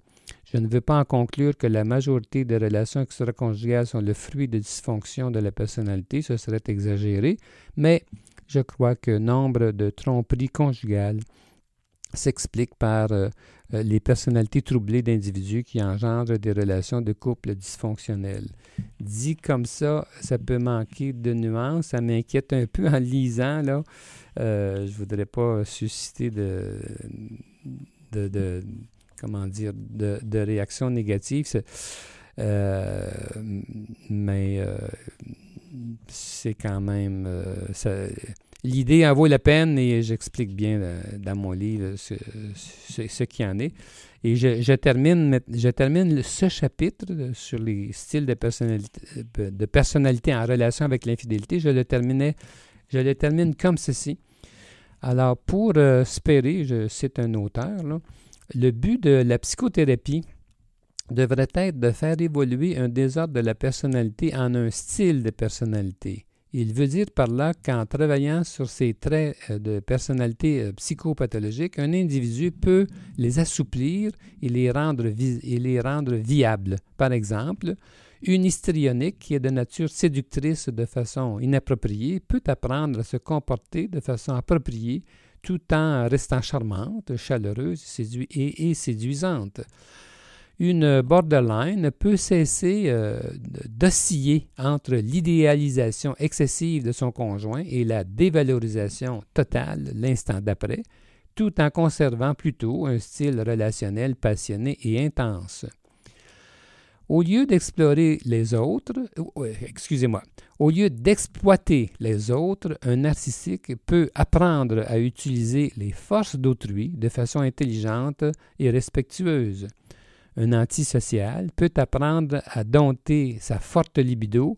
Je 0.52 0.58
ne 0.58 0.66
veux 0.66 0.80
pas 0.80 0.98
en 0.98 1.04
conclure 1.04 1.56
que 1.56 1.66
la 1.66 1.84
majorité 1.84 2.44
des 2.44 2.56
relations 2.56 3.00
extraconjugales 3.00 3.86
sont 3.86 4.00
le 4.00 4.14
fruit 4.14 4.48
de 4.48 4.58
dysfonctions 4.58 5.30
de 5.30 5.38
la 5.38 5.52
personnalité, 5.52 6.22
ce 6.22 6.36
serait 6.36 6.62
exagéré, 6.66 7.36
mais 7.76 8.04
je 8.48 8.60
crois 8.60 8.96
que 8.96 9.16
nombre 9.16 9.70
de 9.70 9.90
tromperies 9.90 10.48
conjugales 10.48 11.20
s'expliquent 12.12 12.74
par 12.74 13.12
euh, 13.12 13.28
euh, 13.74 13.84
les 13.84 14.00
personnalités 14.00 14.62
troublées 14.62 15.02
d'individus 15.02 15.62
qui 15.62 15.80
engendrent 15.80 16.38
des 16.38 16.52
relations 16.52 17.00
de 17.00 17.12
couple 17.12 17.54
dysfonctionnelles. 17.54 18.48
Dit 18.98 19.36
comme 19.36 19.66
ça, 19.66 20.06
ça 20.20 20.38
peut 20.38 20.58
manquer 20.58 21.12
de 21.12 21.32
nuances. 21.32 21.88
Ça 21.88 22.00
m'inquiète 22.00 22.52
un 22.52 22.66
peu 22.66 22.88
en 22.88 22.98
lisant. 22.98 23.62
Là. 23.62 23.84
Euh, 24.40 24.86
je 24.86 24.92
ne 24.92 24.96
voudrais 24.96 25.26
pas 25.26 25.64
susciter 25.64 26.30
de, 26.30 26.80
de, 28.12 28.62
comment 29.20 29.46
dire, 29.46 29.72
de, 29.74 30.18
de 30.22 30.38
réactions 30.38 30.90
négatives. 30.90 31.46
mais 34.08 34.60
c'est 36.08 36.54
quand 36.54 36.80
même. 36.80 37.26
Euh, 37.26 38.08
l'idée 38.64 39.06
en 39.06 39.14
vaut 39.14 39.26
la 39.26 39.38
peine 39.38 39.78
et 39.78 40.02
j'explique 40.02 40.54
bien 40.54 40.80
euh, 40.80 41.00
dans 41.18 41.36
mon 41.36 41.52
livre 41.52 41.94
ce, 41.96 42.14
ce, 42.54 43.24
qui 43.24 43.44
en 43.44 43.58
est. 43.58 43.72
Et 44.22 44.36
je, 44.36 44.74
termine, 44.74 45.40
je 45.48 45.68
termine 45.70 46.22
ce 46.22 46.48
chapitre 46.48 47.06
sur 47.32 47.58
les 47.58 47.90
styles 47.92 48.26
de 48.26 48.34
personnalité, 48.34 49.00
de 49.34 49.66
personnalité 49.66 50.34
en 50.34 50.44
relation 50.44 50.84
avec 50.84 51.06
l'infidélité. 51.06 51.58
Je 51.58 51.70
le 51.70 51.84
terminais, 51.84 52.36
je 52.88 52.98
le 52.98 53.14
termine 53.14 53.54
comme 53.54 53.78
ceci. 53.78 54.18
Alors, 55.02 55.38
pour 55.38 55.72
euh, 55.76 56.04
je 56.04 56.86
cite 56.88 57.18
un 57.18 57.32
auteur, 57.32 57.82
le 58.54 58.70
but 58.70 59.02
de 59.02 59.22
la 59.22 59.38
psychothérapie, 59.38 60.22
devrait 61.10 61.48
être 61.54 61.78
de 61.78 61.90
faire 61.90 62.20
évoluer 62.20 62.76
un 62.76 62.88
désordre 62.88 63.34
de 63.34 63.40
la 63.40 63.54
personnalité 63.54 64.34
en 64.34 64.54
un 64.54 64.70
style 64.70 65.22
de 65.22 65.30
personnalité. 65.30 66.24
Il 66.52 66.72
veut 66.72 66.88
dire 66.88 67.06
par 67.14 67.28
là 67.28 67.52
qu'en 67.54 67.86
travaillant 67.86 68.42
sur 68.42 68.68
ces 68.68 68.94
traits 68.94 69.36
euh, 69.50 69.58
de 69.60 69.78
personnalité 69.78 70.62
euh, 70.62 70.72
psychopathologique, 70.72 71.78
un 71.78 71.92
individu 71.92 72.50
peut 72.50 72.88
les 73.16 73.38
assouplir 73.38 74.10
et 74.42 74.48
les 74.48 74.68
rendre, 74.72 75.06
et 75.06 75.58
les 75.58 75.80
rendre 75.80 76.14
viables. 76.14 76.76
Par 76.96 77.12
exemple, 77.12 77.76
une 78.22 78.44
histrionique 78.44 79.20
qui 79.20 79.34
est 79.34 79.40
de 79.40 79.50
nature 79.50 79.88
séductrice 79.88 80.68
de 80.68 80.84
façon 80.86 81.38
inappropriée 81.38 82.18
peut 82.18 82.42
apprendre 82.48 82.98
à 82.98 83.04
se 83.04 83.16
comporter 83.16 83.86
de 83.86 84.00
façon 84.00 84.32
appropriée 84.32 85.04
tout 85.42 85.60
en 85.72 86.08
restant 86.08 86.42
charmante, 86.42 87.16
chaleureuse 87.16 87.82
et 88.30 88.74
séduisante 88.74 89.60
une 90.60 91.00
borderline 91.00 91.90
peut 91.90 92.18
cesser 92.18 92.84
euh, 92.88 93.18
d'osciller 93.66 94.48
entre 94.58 94.94
l'idéalisation 94.94 96.14
excessive 96.18 96.84
de 96.84 96.92
son 96.92 97.10
conjoint 97.10 97.64
et 97.66 97.82
la 97.82 98.04
dévalorisation 98.04 99.22
totale 99.32 99.90
l'instant 99.94 100.40
d'après, 100.42 100.82
tout 101.34 101.58
en 101.62 101.70
conservant 101.70 102.34
plutôt 102.34 102.86
un 102.86 102.98
style 102.98 103.40
relationnel 103.40 104.16
passionné 104.16 104.76
et 104.82 105.02
intense. 105.02 105.64
Au 107.10 107.22
lieu 107.22 107.44
d'explorer 107.44 108.20
les 108.24 108.54
autres, 108.54 108.92
excusez-moi, 109.66 110.22
au 110.60 110.70
lieu 110.70 110.88
d'exploiter 110.88 111.90
les 111.98 112.30
autres, 112.30 112.78
un 112.82 112.94
narcissique 112.94 113.72
peut 113.84 114.10
apprendre 114.14 114.84
à 114.86 114.96
utiliser 114.96 115.72
les 115.76 115.90
forces 115.90 116.36
d'autrui 116.36 116.90
de 116.90 117.08
façon 117.08 117.40
intelligente 117.40 118.22
et 118.60 118.70
respectueuse. 118.70 119.66
Un 120.36 120.52
antisocial 120.52 121.50
peut 121.56 121.72
apprendre 121.74 122.42
à 122.44 122.62
dompter 122.62 123.38
sa 123.40 123.58
forte 123.58 123.98
libido 123.98 124.54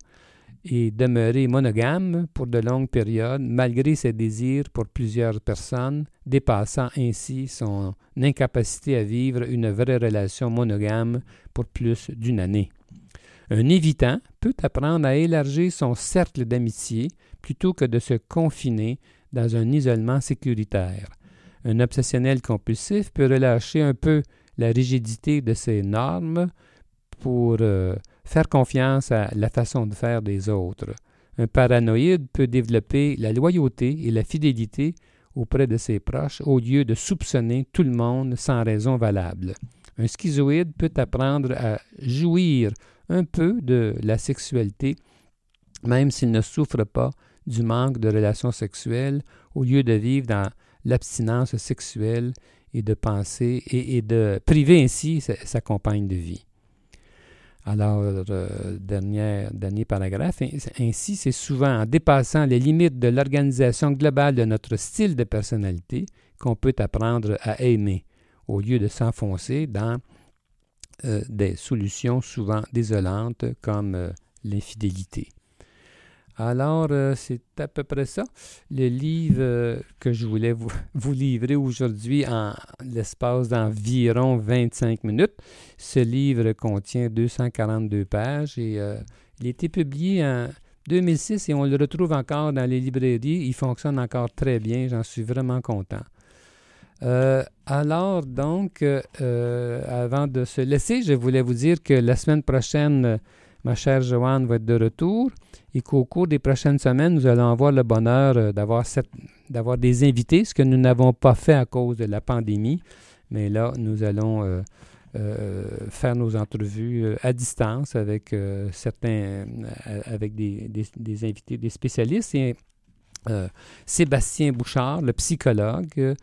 et 0.65 0.91
demeurer 0.91 1.49
monogame 1.49 2.27
pour 2.35 2.47
de 2.47 2.59
longues 2.59 2.89
périodes 2.89 3.43
malgré 3.43 3.95
ses 3.95 4.13
désirs 4.13 4.71
pour 4.73 4.87
plusieurs 4.87 5.41
personnes, 5.41 6.07
dépassant 6.25 6.89
ainsi 6.97 7.49
son 7.49 7.95
incapacité 8.17 8.97
à 8.97 9.03
vivre 9.03 9.43
une 9.43 9.71
vraie 9.71 9.97
relation 9.97 10.51
monogame 10.51 11.21
pour 11.53 11.67
plus 11.67 12.11
d'une 12.11 12.41
année. 12.41 12.71
Un 13.51 13.69
évitant 13.69 14.21
peut 14.41 14.55
apprendre 14.63 15.07
à 15.07 15.17
élargir 15.17 15.73
son 15.73 15.95
cercle 15.95 16.45
d'amitié 16.45 17.09
plutôt 17.43 17.73
que 17.73 17.85
de 17.85 17.99
se 17.99 18.15
confiner 18.15 18.99
dans 19.33 19.57
un 19.57 19.71
isolement 19.73 20.21
sécuritaire. 20.21 21.09
Un 21.65 21.81
obsessionnel 21.81 22.41
compulsif 22.41 23.11
peut 23.11 23.27
relâcher 23.27 23.83
un 23.83 23.95
peu 23.95 24.23
la 24.59 24.69
rigidité 24.69 25.41
de 25.41 25.55
ces 25.55 25.83
normes 25.83 26.49
pour 27.23 27.57
euh, 27.61 27.95
faire 28.25 28.49
confiance 28.49 29.13
à 29.13 29.31
la 29.35 29.49
façon 29.49 29.87
de 29.87 29.95
faire 29.95 30.23
des 30.23 30.49
autres. 30.49 30.93
Un 31.39 31.47
paranoïde 31.47 32.27
peut 32.33 32.47
développer 32.47 33.17
la 33.17 33.33
loyauté 33.33 34.07
et 34.07 34.11
la 34.11 34.25
fidélité 34.25 34.95
auprès 35.35 35.67
de 35.67 35.77
ses 35.77 36.01
proches 36.01 36.43
au 36.45 36.59
lieu 36.59 36.85
de 36.85 36.95
soupçonner 36.95 37.67
tout 37.73 37.85
le 37.85 37.91
monde 37.91 38.35
sans 38.37 38.65
raison 38.65 38.97
valable. 38.97 39.55
Un 39.99 40.07
schizoïde 40.07 40.73
peut 40.77 40.91
apprendre 40.97 41.53
à 41.53 41.81
jouir 41.99 42.73
un 43.09 43.25
peu 43.25 43.61
de 43.63 43.95
la 44.03 44.19
sexualité, 44.19 44.97
même 45.85 46.11
s'il 46.11 46.31
ne 46.31 46.41
souffre 46.41 46.85
pas 46.85 47.11
du 47.47 47.63
manque 47.63 47.99
de 47.99 48.09
relations 48.09 48.53
sexuelles, 48.53 49.23
au 49.55 49.65
lieu 49.65 49.83
de 49.83 49.93
vivre 49.93 50.27
dans 50.27 50.51
l'abstinence 50.85 51.57
sexuelle 51.57 52.33
et 52.75 52.83
de 52.83 52.95
penser 52.95 53.63
et, 53.67 54.03
de 54.03 54.41
priver 54.45 54.83
ainsi 54.83 55.21
sa, 55.21 55.61
compagne 55.61 56.09
de 56.09 56.17
vie. 56.17 56.47
Alors, 57.65 58.03
euh, 58.03 58.79
dernier, 58.81 59.85
paragraphe, 59.85 60.43
ainsi 60.81 61.15
c'est 61.15 61.33
souvent 61.33 61.83
en 61.83 61.87
dépassant 61.87 62.45
les 62.45 62.59
limites 62.59 62.99
de 62.99 63.09
l'organisation 63.09 63.93
globale 63.93 64.35
de 64.35 64.45
notre 64.45 64.77
style 64.77 65.15
de 65.15 65.23
personnalité 65.25 66.07
qu'on 66.41 66.57
peut 66.57 66.75
apprendre 66.79 67.39
à 67.43 67.63
aimer, 67.63 68.05
au 68.49 68.61
lieu 68.61 68.81
de 68.81 68.89
s'enfoncer 68.89 69.69
dans 69.69 69.99
euh, 71.05 71.23
des 71.29 71.55
solutions 71.55 72.21
souvent 72.21 72.63
désolantes 72.73 73.45
comme 73.61 73.95
euh, 73.95 74.11
l'infidélité. 74.43 75.29
Alors, 76.37 76.89
euh, 76.91 77.15
c'est 77.15 77.43
à 77.59 77.69
peu 77.69 77.85
près 77.85 78.07
ça. 78.07 78.25
Le 78.71 78.89
livre 78.89 79.41
euh, 79.41 79.81
que 80.01 80.13
je 80.13 80.27
voulais 80.27 80.53
vous, 80.53 80.71
livrer 81.13 81.57
aujourd'hui 81.57 82.27
en 82.27 82.55
l'espace 82.83 83.49
d'environ 83.49 84.39
25 84.39 85.05
minutes. 85.05 85.35
Ce 85.77 86.01
livre 86.01 86.53
contient 86.53 87.09
242 87.11 88.05
pages 88.07 88.57
et 88.59 88.81
euh, 88.81 88.97
il 89.41 89.47
a 89.47 89.51
été 89.51 89.69
publié 89.69 90.25
en 90.25 90.49
2006 90.89 91.51
et 91.51 91.55
on 91.55 91.65
le 91.65 91.77
retrouve 91.77 92.13
encore 92.13 92.53
dans 92.53 92.69
les 92.69 92.81
librairies. 92.81 93.47
Il 93.47 93.55
fonctionne 93.55 93.99
encore 93.99 94.33
très 94.33 94.59
bien. 94.59 94.89
J'en 94.89 95.03
suis 95.03 95.23
vraiment 95.23 95.61
content. 95.61 96.01
alors, 97.67 98.25
donc, 98.25 98.83
avant 98.83 100.27
de 100.29 100.45
se 100.45 100.61
laisser, 100.63 101.03
je 101.03 101.13
voulais 101.13 101.43
vous 101.43 101.55
dire 101.55 101.83
que 101.83 101.95
la 101.95 102.17
semaine 102.17 102.43
prochaine, 102.43 103.19
ma 103.65 103.75
chère 103.75 104.03
Joanne 104.03 104.47
va 104.47 104.57
être 104.57 104.65
de 104.65 104.75
retour 104.75 105.31
et 105.75 105.81
qu'au 105.81 106.05
cours 106.05 106.27
des 106.27 106.39
prochaines 106.39 106.79
semaines, 106.79 107.15
nous 107.15 107.27
allons 107.27 107.51
avoir 107.51 107.73
le 107.73 107.83
bonheur 107.83 108.37
euh, 108.37 108.53
d'avoir, 108.53 109.79
des 109.79 110.05
invités, 110.09 110.45
ce 110.45 110.55
que 110.55 110.63
nous 110.63 110.77
n'avons 110.77 111.13
pas 111.13 111.35
fait 111.35 111.55
à 111.55 111.65
cause 111.65 111.97
de 111.97 112.05
la 112.05 112.21
pandémie. 112.21 112.83
Mais 113.31 113.49
là, 113.49 113.73
nous 113.79 114.03
allons 114.03 114.45
euh, 114.45 114.61
euh, 115.17 115.65
faire 115.89 116.15
nos 116.15 116.37
entrevues 116.37 117.17
à 117.23 117.33
distance 117.33 117.97
avec 117.97 118.35
certains, 118.73 119.47
avec 120.05 120.35
des, 120.35 120.69
invités, 121.25 121.57
des 121.57 121.71
spécialistes. 121.71 122.37
Sébastien 123.87 124.53
Bouchard, 124.53 125.03
le 125.03 125.13
psychologue, 125.13 126.15